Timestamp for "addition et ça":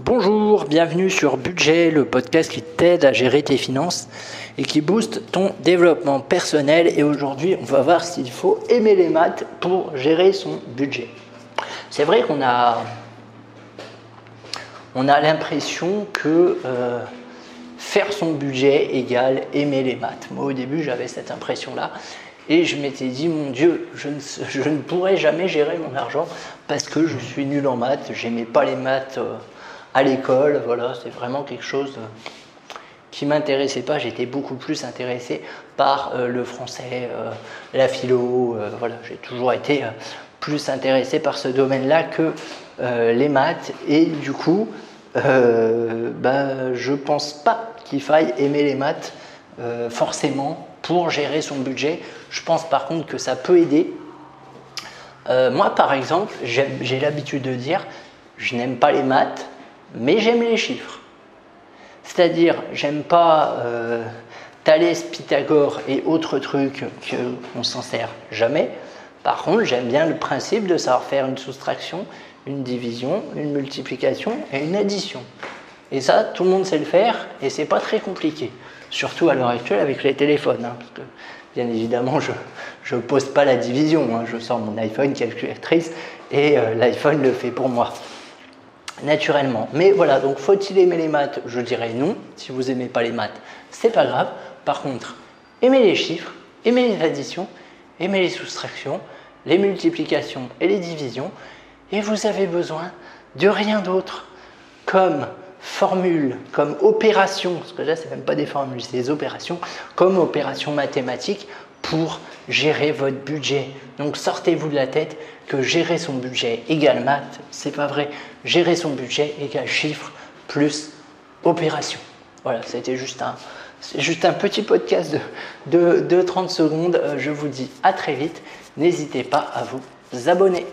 74.76-76.24